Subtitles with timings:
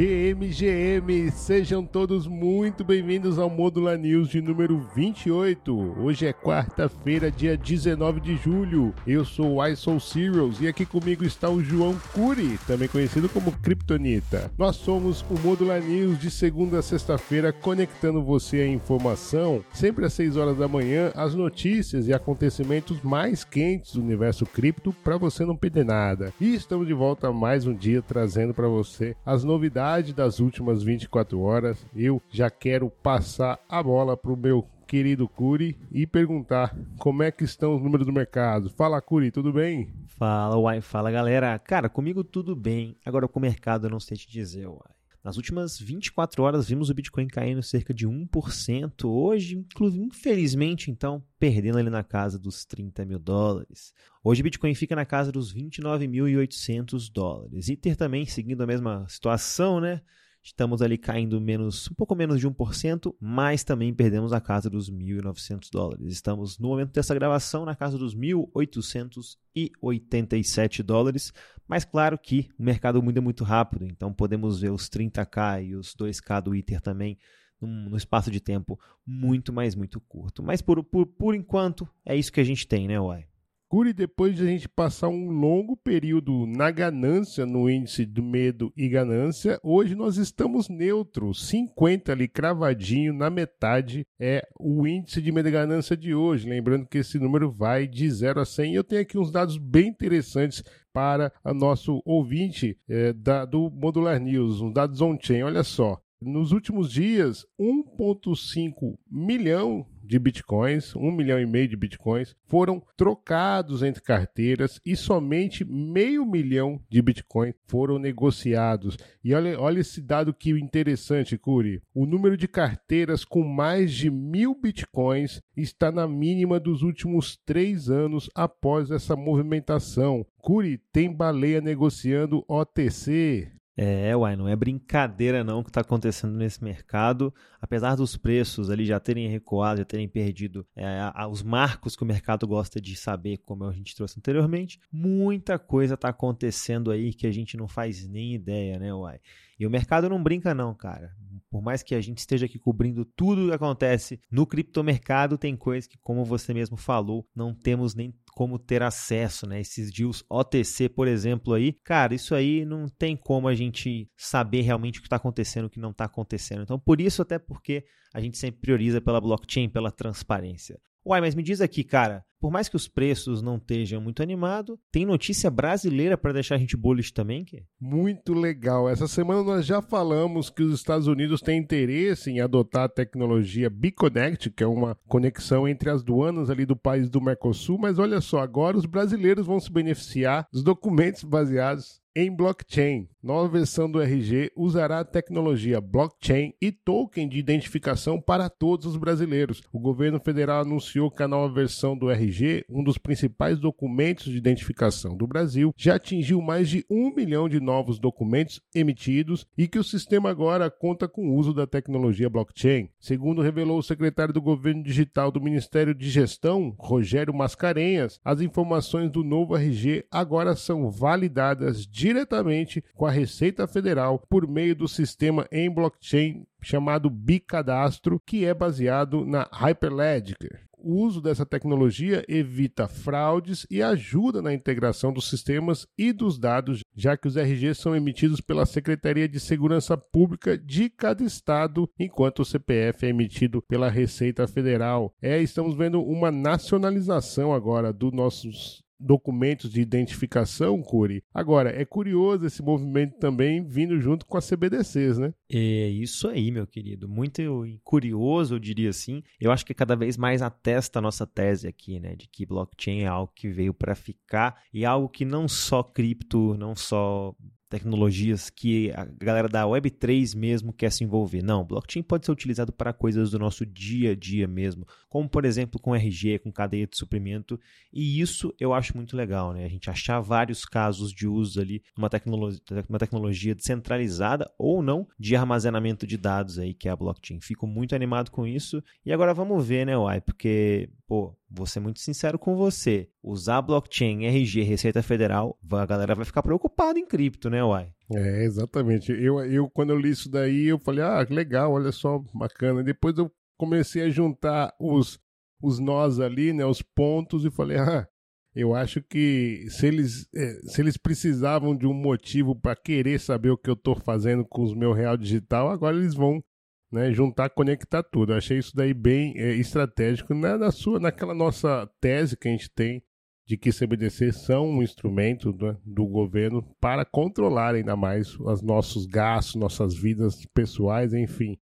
[0.00, 6.00] GMGM, sejam todos muito bem-vindos ao Módula News de número 28.
[6.00, 8.94] Hoje é quarta-feira, dia 19 de julho.
[9.06, 13.52] Eu sou o iSoul Serials e aqui comigo está o João Curi, também conhecido como
[13.52, 14.50] Kryptonita.
[14.56, 20.14] Nós somos o Módula News de segunda a sexta-feira, conectando você à informação, sempre às
[20.14, 25.44] 6 horas da manhã, as notícias e acontecimentos mais quentes do universo cripto para você
[25.44, 26.32] não perder nada.
[26.40, 31.40] E estamos de volta mais um dia trazendo para você as novidades das últimas 24
[31.40, 31.84] horas.
[31.96, 37.42] Eu já quero passar a bola pro meu querido Curi e perguntar como é que
[37.42, 38.70] estão os números do mercado.
[38.70, 39.92] Fala, Curi, tudo bem?
[40.06, 41.58] Fala, Uai, fala galera.
[41.58, 42.96] Cara, comigo tudo bem.
[43.04, 44.99] Agora com o mercado eu não sei te dizer, Uai.
[45.22, 49.04] Nas últimas 24 horas vimos o Bitcoin caindo cerca de 1%.
[49.04, 53.92] Hoje, infelizmente, então, perdendo ali na casa dos 30 mil dólares.
[54.24, 57.68] Hoje o Bitcoin fica na casa dos 29.800 dólares.
[57.68, 60.00] Ether também seguindo a mesma situação, né?
[60.42, 64.90] Estamos ali caindo menos, um pouco menos de 1%, mas também perdemos a casa dos
[64.90, 66.10] 1.900 dólares.
[66.10, 71.30] Estamos, no momento dessa gravação, na casa dos 1.887 dólares,
[71.68, 75.94] mas claro que o mercado muda muito rápido, então podemos ver os 30k e os
[75.94, 77.18] 2k do Ether também
[77.60, 80.42] num espaço de tempo muito, mais muito curto.
[80.42, 83.26] Mas por, por, por enquanto, é isso que a gente tem, né, Uai?
[83.70, 88.72] Curi, depois de a gente passar um longo período na ganância, no índice do medo
[88.76, 95.30] e ganância, hoje nós estamos neutros, 50 ali cravadinho na metade é o índice de
[95.30, 96.48] medo e ganância de hoje.
[96.48, 98.74] Lembrando que esse número vai de 0 a 100.
[98.74, 104.18] Eu tenho aqui uns dados bem interessantes para o nosso ouvinte é, da, do Modular
[104.18, 105.44] News, uns dados on-chain.
[105.44, 112.34] Olha só, nos últimos dias, 1,5 milhão de bitcoins, um milhão e meio de bitcoins,
[112.46, 118.96] foram trocados entre carteiras e somente meio milhão de bitcoins foram negociados.
[119.22, 121.80] E olha, olha esse dado que interessante, Curi.
[121.94, 127.88] O número de carteiras com mais de mil bitcoins está na mínima dos últimos três
[127.88, 130.26] anos após essa movimentação.
[130.38, 133.59] Curi, tem baleia negociando OTC.
[133.76, 137.32] É, uai, não é brincadeira não que está acontecendo nesse mercado.
[137.60, 140.86] Apesar dos preços ali já terem recuado, já terem perdido é,
[141.30, 145.94] os marcos que o mercado gosta de saber, como a gente trouxe anteriormente, muita coisa
[145.94, 149.18] está acontecendo aí que a gente não faz nem ideia, né, uai?
[149.58, 151.14] E o mercado não brinca não, cara.
[151.50, 155.54] Por mais que a gente esteja aqui cobrindo tudo o que acontece no criptomercado, tem
[155.54, 159.60] coisas que, como você mesmo falou, não temos nem como ter acesso, né?
[159.60, 164.62] Esses deals OTC, por exemplo, aí, cara, isso aí não tem como a gente saber
[164.62, 166.62] realmente o que está acontecendo, o que não está acontecendo.
[166.62, 170.78] Então, por isso, até porque a gente sempre prioriza pela blockchain, pela transparência.
[171.04, 174.78] Uai, mas me diz aqui, cara, por mais que os preços não estejam muito animados,
[174.90, 177.64] tem notícia brasileira para deixar a gente bullish também, que?
[177.78, 178.88] Muito legal.
[178.88, 183.68] Essa semana nós já falamos que os Estados Unidos têm interesse em adotar a tecnologia
[183.68, 188.20] BeConnect, que é uma conexão entre as duanas ali do país do Mercosul, mas olha
[188.22, 193.08] só, agora os brasileiros vão se beneficiar dos documentos baseados em blockchain.
[193.22, 198.96] Nova versão do RG usará a tecnologia blockchain e token de identificação para todos os
[198.96, 199.62] brasileiros.
[199.70, 204.38] O governo federal anunciou que a nova versão do RG, um dos principais documentos de
[204.38, 209.78] identificação do Brasil, já atingiu mais de um milhão de novos documentos emitidos e que
[209.78, 212.88] o sistema agora conta com o uso da tecnologia blockchain.
[212.98, 219.10] Segundo revelou o secretário do Governo Digital do Ministério de Gestão, Rogério Mascarenhas, as informações
[219.10, 225.46] do novo RG agora são validadas diretamente com a Receita Federal por meio do sistema
[225.50, 230.70] em blockchain chamado Bicadastro, que é baseado na Hyperledger.
[230.82, 236.80] O uso dessa tecnologia evita fraudes e ajuda na integração dos sistemas e dos dados,
[236.96, 242.40] já que os RGs são emitidos pela Secretaria de Segurança Pública de cada estado, enquanto
[242.40, 245.12] o CPF é emitido pela Receita Federal.
[245.20, 251.24] É, estamos vendo uma nacionalização agora dos nossos documentos de identificação, Curi.
[251.32, 255.32] Agora, é curioso esse movimento também vindo junto com as CBDCs, né?
[255.50, 257.08] É isso aí, meu querido.
[257.08, 257.40] Muito
[257.82, 259.22] curioso, eu diria assim.
[259.40, 263.00] Eu acho que cada vez mais atesta a nossa tese aqui, né, de que blockchain
[263.00, 267.34] é algo que veio para ficar e algo que não só cripto, não só
[267.70, 271.40] tecnologias que a galera da Web3 mesmo quer se envolver.
[271.40, 275.44] Não, blockchain pode ser utilizado para coisas do nosso dia a dia mesmo, como por
[275.44, 277.58] exemplo com RG, com cadeia de suprimento,
[277.92, 279.64] e isso eu acho muito legal, né?
[279.64, 285.06] A gente achar vários casos de uso ali numa tecnologia, uma tecnologia descentralizada ou não
[285.18, 287.40] de armazenamento de dados aí que é a blockchain.
[287.40, 288.82] Fico muito animado com isso.
[289.06, 293.60] E agora vamos ver, né, Uai, porque pô, vou ser muito sincero com você, usar
[293.62, 297.92] blockchain, RG, Receita Federal, a galera vai ficar preocupada em cripto, né, uai?
[298.14, 299.10] É, exatamente.
[299.10, 302.84] Eu, eu, quando eu li isso daí, eu falei, ah, legal, olha só, bacana.
[302.84, 303.28] Depois eu
[303.58, 305.18] comecei a juntar os,
[305.60, 308.06] os nós ali, né, os pontos, e falei, ah,
[308.54, 313.50] eu acho que se eles, é, se eles precisavam de um motivo para querer saber
[313.50, 316.40] o que eu estou fazendo com os meu real digital, agora eles vão
[316.90, 318.32] né, juntar, conectar tudo.
[318.32, 322.50] Eu achei isso daí bem é, estratégico né, na sua, naquela nossa tese que a
[322.50, 323.02] gente tem
[323.46, 329.06] de que CBDC são um instrumento do, do governo para controlar ainda mais os nossos
[329.06, 331.58] gastos, nossas vidas pessoais, enfim.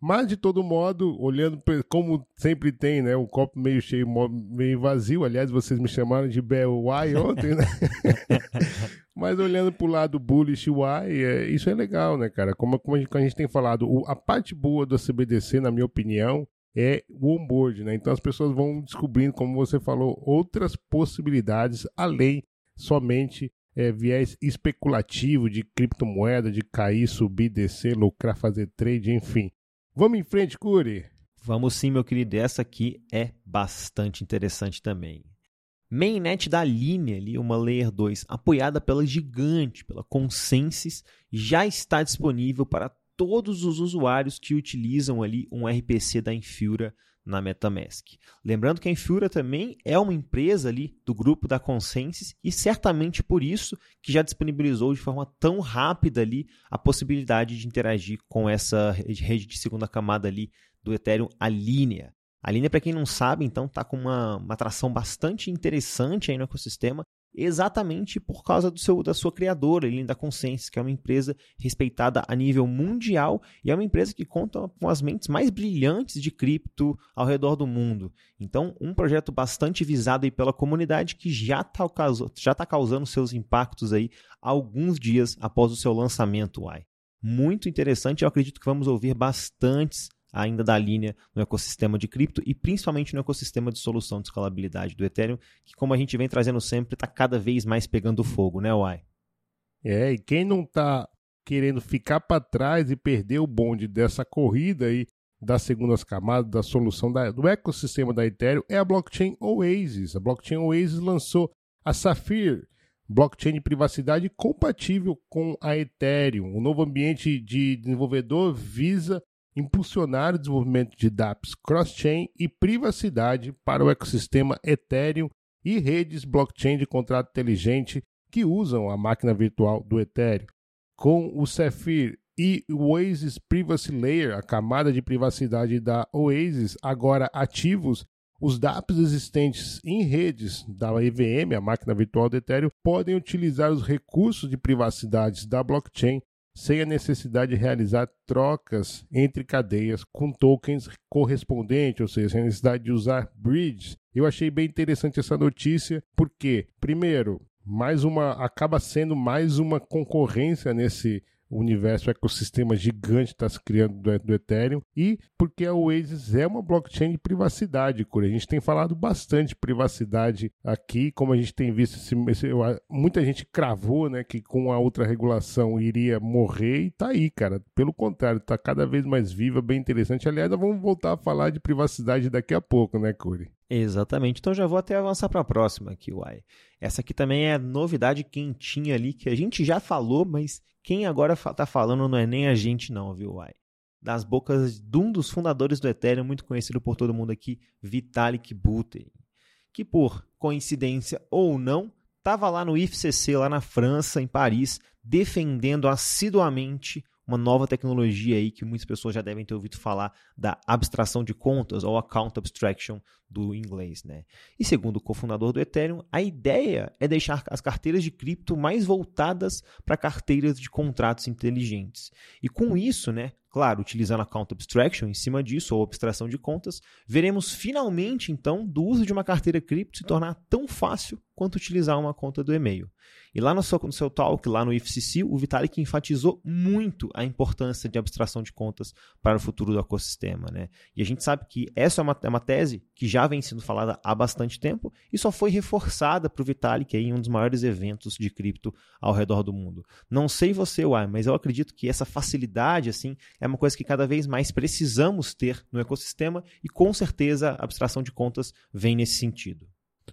[0.00, 3.16] Mas, de todo modo, olhando como sempre tem, né?
[3.16, 5.24] Um copo meio cheio, meio vazio.
[5.24, 7.64] Aliás, vocês me chamaram de BY ontem, né?
[9.16, 12.54] Mas olhando para o lado bullish Y, é, isso é legal, né, cara?
[12.54, 15.70] Como, como a, gente, a, gente, tem falado, o, a parte boa do CBDC, na
[15.70, 16.46] minha opinião,
[16.76, 17.94] é o onboard, né?
[17.94, 22.42] Então as pessoas vão descobrindo, como você falou, outras possibilidades além
[22.76, 29.50] somente é, viés especulativo de criptomoeda, de cair, subir, descer, lucrar, fazer trade, enfim.
[29.94, 31.06] Vamos em frente, Curi?
[31.42, 32.36] Vamos sim, meu querido.
[32.36, 35.24] Essa aqui é bastante interessante também.
[35.88, 42.66] Mainnet da linha ali, uma Layer 2, apoiada pela gigante, pela Consensus, já está disponível
[42.66, 46.94] para todos os usuários que utilizam ali um RPC da Infura
[47.26, 48.06] na MetaMask.
[48.44, 53.22] Lembrando que a Infura também é uma empresa ali do grupo da Consensus e certamente
[53.22, 58.48] por isso que já disponibilizou de forma tão rápida ali a possibilidade de interagir com
[58.48, 60.52] essa rede de segunda camada ali
[60.82, 62.14] do Ethereum, a Linea.
[62.46, 66.38] A Linea, para quem não sabe, então está com uma, uma atração bastante interessante aí
[66.38, 67.02] no ecossistema
[67.34, 72.22] exatamente por causa do seu, da sua criadora, Linda Consensus, que é uma empresa respeitada
[72.28, 76.30] a nível mundial e é uma empresa que conta com as mentes mais brilhantes de
[76.30, 78.12] cripto ao redor do mundo.
[78.38, 81.84] Então, um projeto bastante visado aí pela comunidade que já está
[82.38, 84.08] já tá causando seus impactos aí
[84.40, 86.84] alguns dias após o seu lançamento, uai.
[87.20, 92.42] Muito interessante, eu acredito que vamos ouvir bastantes ainda da linha no ecossistema de cripto
[92.44, 96.28] e principalmente no ecossistema de solução de escalabilidade do Ethereum, que como a gente vem
[96.28, 99.02] trazendo sempre, está cada vez mais pegando fogo, né, Uai?
[99.82, 101.08] É, e quem não está
[101.44, 105.06] querendo ficar para trás e perder o bonde dessa corrida aí
[105.40, 110.16] das segundas camadas da solução da, do ecossistema da Ethereum é a blockchain Oasis.
[110.16, 111.50] A blockchain Oasis lançou
[111.84, 112.66] a Sapphire,
[113.08, 116.54] blockchain de privacidade compatível com a Ethereum.
[116.54, 119.22] O novo ambiente de desenvolvedor visa
[119.56, 125.30] impulsionar o desenvolvimento de dApps cross-chain e privacidade para o ecossistema Ethereum
[125.64, 130.46] e redes blockchain de contrato inteligente que usam a máquina virtual do Ethereum.
[130.94, 137.30] Com o Sapphire e o Oasis Privacy Layer, a camada de privacidade da Oasis, agora
[137.32, 138.04] ativos,
[138.40, 143.82] os dApps existentes em redes da EVM, a máquina virtual do Ethereum, podem utilizar os
[143.82, 146.20] recursos de privacidade da blockchain
[146.56, 152.44] sem a necessidade de realizar trocas entre cadeias com tokens correspondentes, ou seja, sem a
[152.44, 153.98] necessidade de usar bridges.
[154.14, 160.72] Eu achei bem interessante essa notícia, porque, primeiro, mais uma acaba sendo mais uma concorrência
[160.72, 165.74] nesse o universo, o ecossistema gigante está se criando do, do, Ethereum e porque a
[165.74, 168.30] Oasis é uma blockchain de privacidade, Corey.
[168.30, 172.48] A gente tem falado bastante de privacidade aqui, como a gente tem visto, esse, esse,
[172.90, 177.62] muita gente cravou né, que com a outra regulação iria morrer e tá aí, cara.
[177.74, 180.28] Pelo contrário, está cada vez mais viva, bem interessante.
[180.28, 183.48] Aliás, nós vamos voltar a falar de privacidade daqui a pouco, né, Corey?
[183.68, 184.38] Exatamente.
[184.38, 186.42] Então já vou até avançar para a próxima aqui, Uai.
[186.80, 191.32] Essa aqui também é novidade quentinha ali, que a gente já falou, mas quem agora
[191.32, 193.50] está falando não é nem a gente não, viu, Uai?
[194.00, 198.54] Das bocas de um dos fundadores do Ethereum, muito conhecido por todo mundo aqui, Vitalik
[198.54, 199.10] Buterin.
[199.74, 205.88] Que por coincidência ou não, estava lá no IFCC, lá na França, em Paris, defendendo
[205.88, 211.24] assiduamente uma nova tecnologia aí que muitas pessoas já devem ter ouvido falar da abstração
[211.24, 214.24] de contas ou account abstraction do inglês, né?
[214.58, 218.84] E segundo o cofundador do Ethereum, a ideia é deixar as carteiras de cripto mais
[218.84, 222.10] voltadas para carteiras de contratos inteligentes.
[222.42, 226.80] E com isso, né, claro, utilizando account abstraction em cima disso ou abstração de contas,
[227.06, 231.98] veremos finalmente então do uso de uma carteira cripto se tornar tão fácil quanto utilizar
[231.98, 232.90] uma conta do e-mail.
[233.34, 237.24] E lá no seu, no seu talk, lá no IFCC, o Vitalik enfatizou muito a
[237.24, 240.50] importância de abstração de contas para o futuro do ecossistema.
[240.50, 240.68] Né?
[240.96, 243.60] E a gente sabe que essa é uma, é uma tese que já vem sendo
[243.60, 247.62] falada há bastante tempo e só foi reforçada para o Vitalik em um dos maiores
[247.62, 249.84] eventos de cripto ao redor do mundo.
[250.10, 253.84] Não sei você, Uai, mas eu acredito que essa facilidade assim é uma coisa que
[253.84, 258.96] cada vez mais precisamos ter no ecossistema e com certeza a abstração de contas vem
[258.96, 259.68] nesse sentido.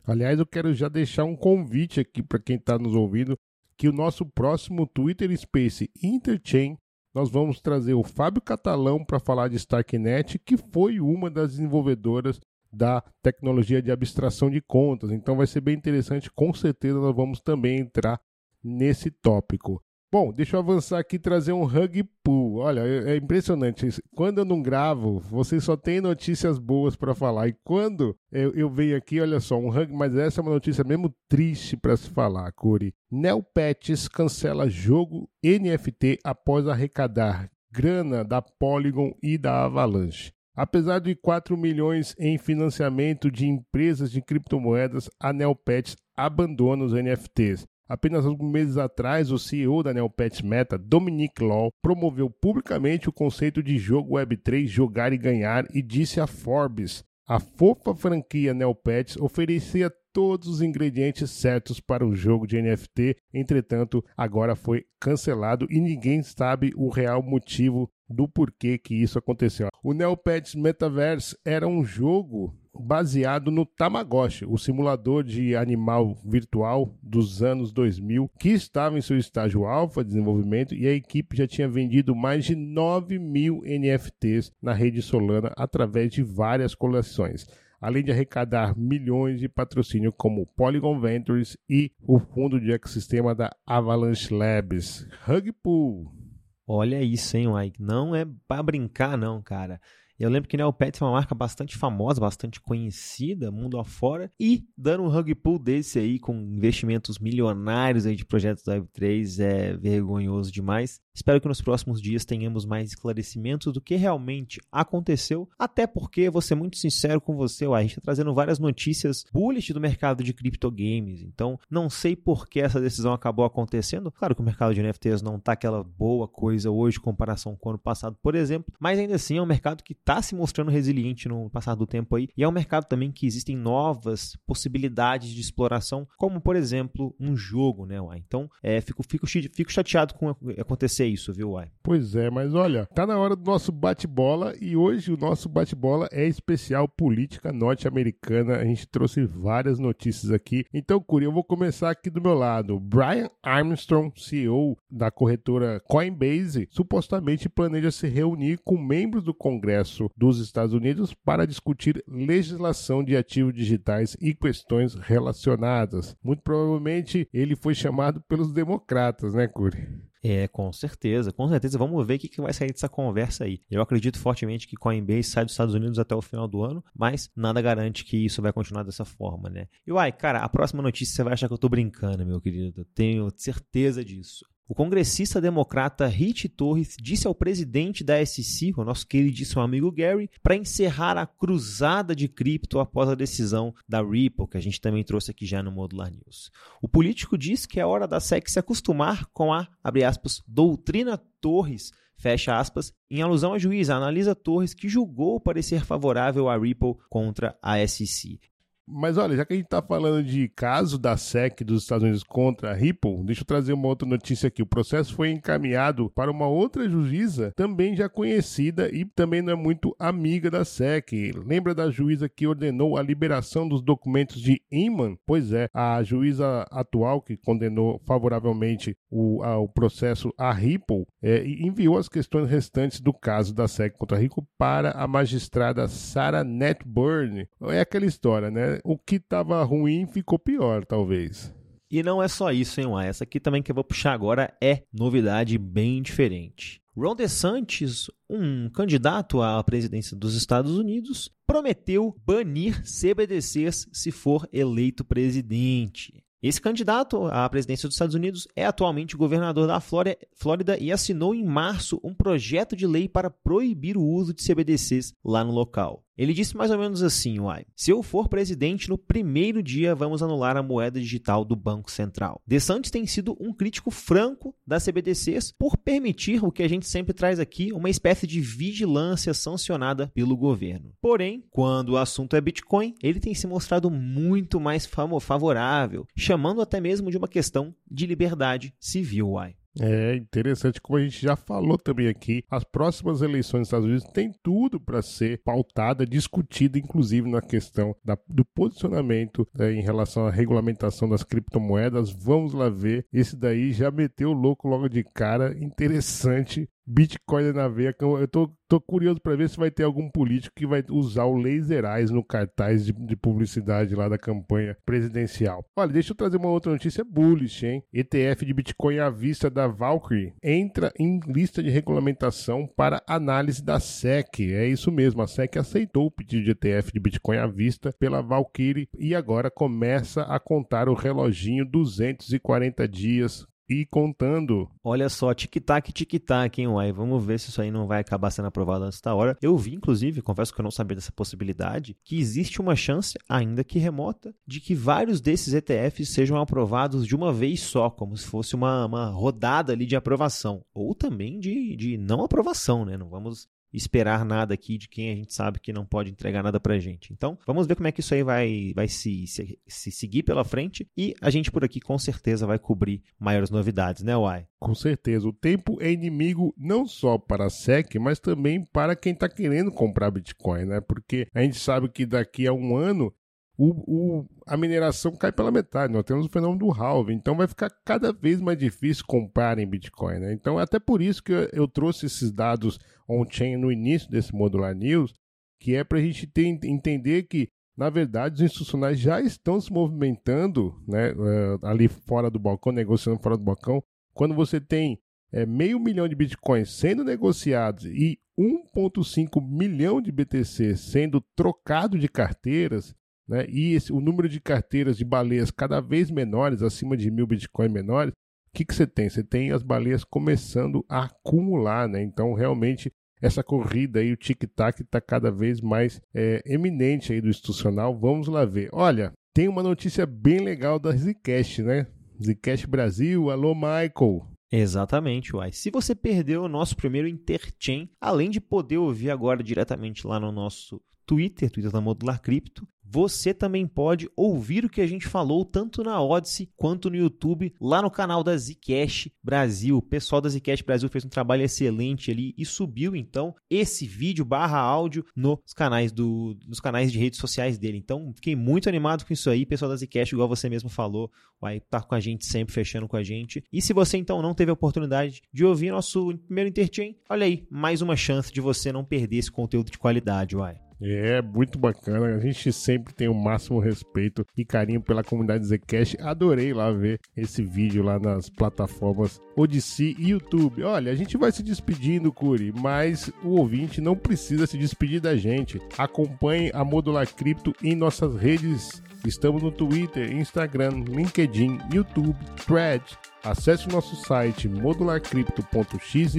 [0.06, 3.40] Aliás, eu quero já deixar um convite aqui para quem está nos ouvindo
[3.78, 6.78] que o nosso próximo Twitter Space Interchain
[7.13, 12.42] nós vamos trazer o Fábio Catalão para falar de Starknet, que foi uma das desenvolvedoras
[12.74, 15.12] da tecnologia de abstração de contas.
[15.12, 18.20] Então vai ser bem interessante, com certeza nós vamos também entrar
[18.63, 19.82] nesse tópico.
[20.13, 22.58] Bom, deixa eu avançar aqui e trazer um Hug Pool.
[22.58, 23.89] Olha, é, é impressionante.
[24.15, 27.48] Quando eu não gravo, vocês só têm notícias boas para falar.
[27.48, 30.84] E quando eu, eu, venho aqui, olha só, um Hug, mas essa é uma notícia
[30.84, 32.94] mesmo triste para se falar, Curi.
[33.10, 40.32] Neopets cancela jogo NFT após arrecadar grana da Polygon e da Avalanche.
[40.55, 47.65] Apesar de 4 milhões em financiamento de empresas de criptomoedas, a Neopets abandona os NFTs.
[47.89, 53.63] Apenas alguns meses atrás, o CEO da Neopets Meta, Dominic Law, promoveu publicamente o conceito
[53.63, 59.89] de jogo Web3 jogar e ganhar e disse a Forbes: a fofa franquia Neopets oferecia
[60.13, 66.22] todos os ingredientes certos para o jogo de NFT, entretanto, agora foi cancelado e ninguém
[66.22, 69.70] sabe o real motivo do porquê que isso aconteceu.
[69.84, 77.43] O Neopets Metaverse era um jogo baseado no Tamagotchi, o simulador de animal virtual dos
[77.43, 81.67] anos 2000, que estava em seu estágio alfa de desenvolvimento e a equipe já tinha
[81.67, 87.46] vendido mais de 9 mil NFTs na rede Solana através de várias coleções
[87.84, 93.53] além de arrecadar milhões de patrocínio como Polygon Ventures e o fundo de ecossistema da
[93.67, 95.05] Avalanche Labs.
[95.25, 96.23] Rugpool.
[96.65, 97.82] Olha isso, hein, Mike?
[97.82, 99.82] Não é para brincar, não, cara.
[100.24, 104.32] Eu lembro que Neopets é uma marca bastante famosa, bastante conhecida mundo afora.
[104.39, 109.44] E dando um rug pull desse aí, com investimentos milionários aí de projetos da Web3,
[109.44, 111.01] é vergonhoso demais.
[111.15, 116.42] Espero que nos próximos dias tenhamos mais esclarecimentos do que realmente aconteceu, até porque, vou
[116.42, 120.34] ser muito sincero com você, a gente está trazendo várias notícias bullish do mercado de
[120.34, 124.12] criptogames, então não sei por que essa decisão acabou acontecendo.
[124.12, 127.70] Claro que o mercado de NFTs não está aquela boa coisa hoje em comparação com
[127.70, 130.72] o ano passado, por exemplo, mas ainda assim é um mercado que está se mostrando
[130.72, 135.29] resiliente no passar do tempo aí, e é um mercado também que existem novas possibilidades
[135.29, 137.98] de exploração, como por exemplo um jogo, né?
[138.17, 141.70] Então, é, fico, fico, fico chateado com acontecer isso, viu, Uai?
[141.84, 146.08] Pois é, mas olha, tá na hora do nosso bate-bola e hoje o nosso bate-bola
[146.13, 148.56] é especial política norte-americana.
[148.56, 150.63] A gente trouxe várias notícias aqui.
[150.74, 152.80] Então, Curi, eu vou começar aqui do meu lado.
[152.80, 160.40] Brian Armstrong, CEO da corretora Coinbase, supostamente planeja se reunir com membros do Congresso dos
[160.40, 166.16] Estados Unidos para discutir legislação de ativos digitais e questões relacionadas.
[166.24, 170.12] Muito provavelmente ele foi chamado pelos democratas, né, Curi?
[170.24, 171.77] É, com certeza, com certeza.
[171.77, 173.60] Vamos ver o que, que vai sair dessa conversa aí.
[173.70, 177.30] Eu acredito fortemente que Coinbase sai dos Estados Unidos até o final do ano, mas
[177.36, 179.68] nada garante que isso vai continuar dessa forma, né?
[179.86, 182.86] E uai, cara, a próxima notícia você vai achar que eu tô brincando, meu querido.
[182.96, 184.46] Tenho certeza disso.
[184.65, 190.29] O congressista democrata Rich Torres disse ao presidente da SEC, o nosso queridíssimo amigo Gary,
[190.41, 195.03] para encerrar a cruzada de cripto após a decisão da Ripple, que a gente também
[195.03, 196.50] trouxe aqui já no Modular News.
[196.82, 199.67] O político disse que é hora da SEC se acostumar com a,
[200.08, 206.48] aspas, doutrina Torres, fecha aspas, em alusão à juíza Analisa Torres, que julgou parecer favorável
[206.48, 208.39] à Ripple contra a SEC.
[208.88, 212.24] Mas olha, já que a gente está falando de caso da SEC dos Estados Unidos
[212.24, 214.62] contra a Ripple, deixa eu trazer uma outra notícia aqui.
[214.62, 219.56] O processo foi encaminhado para uma outra juíza, também já conhecida e também não é
[219.56, 221.32] muito amiga da SEC.
[221.46, 225.18] Lembra da juíza que ordenou a liberação dos documentos de Inman?
[225.25, 231.46] Pois é, a juíza atual que condenou favoravelmente o, a, o processo a Ripple é,
[231.48, 236.44] enviou as questões restantes do caso da SEC contra a Ripple para a magistrada Sarah
[236.44, 237.48] Netburn.
[237.70, 238.73] É aquela história, né?
[238.84, 241.53] O que estava ruim ficou pior, talvez.
[241.89, 243.08] E não é só isso, hein, Uai?
[243.08, 246.82] Essa aqui também que eu vou puxar agora é novidade bem diferente.
[246.96, 255.03] Ron DeSantis, um candidato à presidência dos Estados Unidos, prometeu banir CBDCs se for eleito
[255.03, 256.24] presidente.
[256.44, 261.44] Esse candidato à presidência dos Estados Unidos é atualmente governador da Flórida e assinou em
[261.44, 266.03] março um projeto de lei para proibir o uso de CBDCs lá no local.
[266.17, 267.65] Ele disse mais ou menos assim, uai.
[267.75, 272.41] Se eu for presidente, no primeiro dia vamos anular a moeda digital do Banco Central.
[272.46, 277.13] DeSantis tem sido um crítico franco das CBDCs por permitir o que a gente sempre
[277.13, 280.93] traz aqui, uma espécie de vigilância sancionada pelo governo.
[281.01, 284.89] Porém, quando o assunto é Bitcoin, ele tem se mostrado muito mais
[285.22, 289.55] favorável, chamando até mesmo de uma questão de liberdade civil, uai.
[289.80, 294.06] É interessante, como a gente já falou também aqui, as próximas eleições dos Estados Unidos
[294.13, 300.27] têm tudo para ser pautada, discutida, inclusive na questão da, do posicionamento né, em relação
[300.27, 302.12] à regulamentação das criptomoedas.
[302.12, 303.08] Vamos lá ver.
[303.12, 305.58] Esse daí já meteu o louco logo de cara.
[305.58, 307.96] Interessante Bitcoin na veia.
[308.00, 311.38] Eu tô, tô curioso para ver se vai ter algum político que vai usar o
[311.38, 315.63] laserais no cartaz de, de, publicidade lá da campanha presidencial.
[315.75, 317.84] Olha, deixa eu trazer uma outra notícia bullish, hein?
[317.94, 323.80] ETF de Bitcoin à vista da Valkyrie entra em lista de regulamentação para análise da
[323.80, 324.52] SEC.
[324.54, 328.22] É isso mesmo, a SEC aceitou o pedido de ETF de Bitcoin à vista pela
[328.22, 334.70] Valkyrie e agora começa a contar o reloginho 240 dias e contando.
[334.84, 336.91] Olha só, tic-tac, tic-tac, hein, uai.
[336.91, 339.38] Vamos ver se isso aí não vai acabar sendo aprovado antes da hora.
[339.41, 343.63] Eu vi, inclusive, confesso que eu não sabia dessa possibilidade, que existe uma chance, ainda
[343.63, 348.25] que remota, de que vários desses ETFs sejam aprovados de uma vez só, como se
[348.25, 350.63] fosse uma, uma rodada ali de aprovação.
[350.74, 352.98] Ou também de, de não aprovação, né?
[352.98, 356.60] Não vamos esperar nada aqui de quem a gente sabe que não pode entregar nada
[356.60, 357.12] pra gente.
[357.12, 360.44] Então, vamos ver como é que isso aí vai, vai se, se, se seguir pela
[360.44, 364.46] frente e a gente por aqui com certeza vai cobrir maiores novidades, né, Uai?
[364.60, 365.27] Com certeza.
[365.27, 369.72] O tempo é inimigo não só para a SEC, mas também para quem está querendo
[369.72, 370.82] comprar Bitcoin, né?
[370.82, 373.13] Porque a gente sabe que daqui a um ano
[373.57, 375.93] o, o, a mineração cai pela metade.
[375.93, 379.67] Nós temos o fenômeno do halving, então vai ficar cada vez mais difícil comprar em
[379.67, 380.19] Bitcoin.
[380.19, 380.33] Né?
[380.33, 384.33] Então, é até por isso que eu, eu trouxe esses dados on-chain no início desse
[384.33, 385.13] Modular News,
[385.60, 389.72] que é para a gente ter, entender que, na verdade, os institucionais já estão se
[389.72, 393.83] movimentando né, uh, ali fora do balcão, negociando fora do balcão.
[394.13, 395.00] Quando você tem
[395.31, 402.07] é, meio milhão de bitcoins sendo negociados e 1,5 milhão de BTC sendo trocado de
[402.07, 402.95] carteiras,
[403.27, 403.46] né?
[403.50, 407.70] E esse, o número de carteiras de baleias cada vez menores, acima de mil Bitcoin
[407.70, 409.10] menores, o que, que você tem?
[409.10, 412.03] Você tem as baleias começando a acumular, né?
[412.03, 417.30] Então, realmente, essa corrida aí, o tic-tac está cada vez mais é, eminente aí do
[417.30, 417.98] institucional.
[417.98, 418.70] Vamos lá ver.
[418.72, 421.88] Olha, tem uma notícia bem legal da Zcash, né?
[422.22, 424.27] Zcash Brasil, alô Michael.
[424.51, 425.51] Exatamente, Uai.
[425.51, 430.32] Se você perdeu o nosso primeiro Interchain, além de poder ouvir agora diretamente lá no
[430.32, 435.43] nosso Twitter, Twitter da Modular Cripto, você também pode ouvir o que a gente falou
[435.43, 439.78] tanto na Odyssey quanto no YouTube, lá no canal da Zcash Brasil.
[439.78, 444.23] O pessoal da Zcash Brasil fez um trabalho excelente ali e subiu então esse vídeo
[444.23, 447.80] barra áudio nos canais do, nos canais de redes sociais dele.
[447.80, 451.58] Então, fiquei muito animado com isso aí, pessoal da Zcash, igual você mesmo falou, vai
[451.58, 453.43] estar tá com a gente sempre fechando com a gente.
[453.51, 457.47] E se você então não teve a oportunidade de ouvir nosso primeiro Interchain, olha aí,
[457.49, 460.60] mais uma chance de você não perder esse conteúdo de qualidade, uai.
[460.86, 462.08] É, muito bacana.
[462.08, 465.96] A gente sempre tem o máximo respeito e carinho pela comunidade Zcash.
[466.02, 470.62] Adorei lá ver esse vídeo lá nas plataformas Odyssey e YouTube.
[470.63, 475.15] Olha, a gente vai se despedindo, Curi, mas o ouvinte não precisa se despedir da
[475.15, 475.62] gente.
[475.78, 478.84] Acompanhe a Modular Cripto em nossas redes.
[479.06, 482.15] Estamos no Twitter, Instagram, LinkedIn, YouTube,
[482.46, 482.84] Thread
[483.23, 486.15] Acesse nosso site modularcrypto.xyz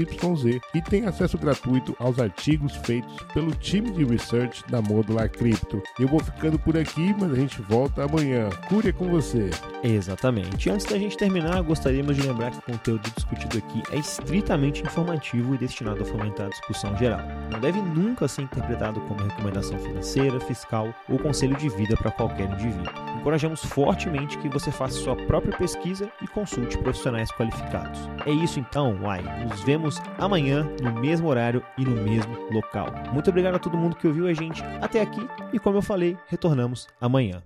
[0.74, 5.82] e tenha acesso gratuito aos artigos feitos pelo time de research da Modular Crypto.
[6.00, 8.48] Eu vou ficando por aqui, mas a gente volta amanhã.
[8.68, 9.50] Cure com você.
[9.82, 10.70] Exatamente.
[10.70, 15.54] Antes da gente terminar, gostaríamos de lembrar que o conteúdo discutido aqui é estritamente informativo
[15.54, 17.20] e destinado a fomentar a discussão geral.
[17.52, 22.50] Não deve nunca ser interpretado como recomendação financeira, fiscal ou conselho de vida para qualquer
[22.50, 23.13] indivíduo.
[23.24, 27.98] Encorajamos fortemente que você faça sua própria pesquisa e consulte profissionais qualificados.
[28.26, 29.22] É isso então, Uai.
[29.48, 32.88] Nos vemos amanhã no mesmo horário e no mesmo local.
[33.14, 36.18] Muito obrigado a todo mundo que ouviu a gente até aqui e como eu falei,
[36.28, 37.42] retornamos amanhã.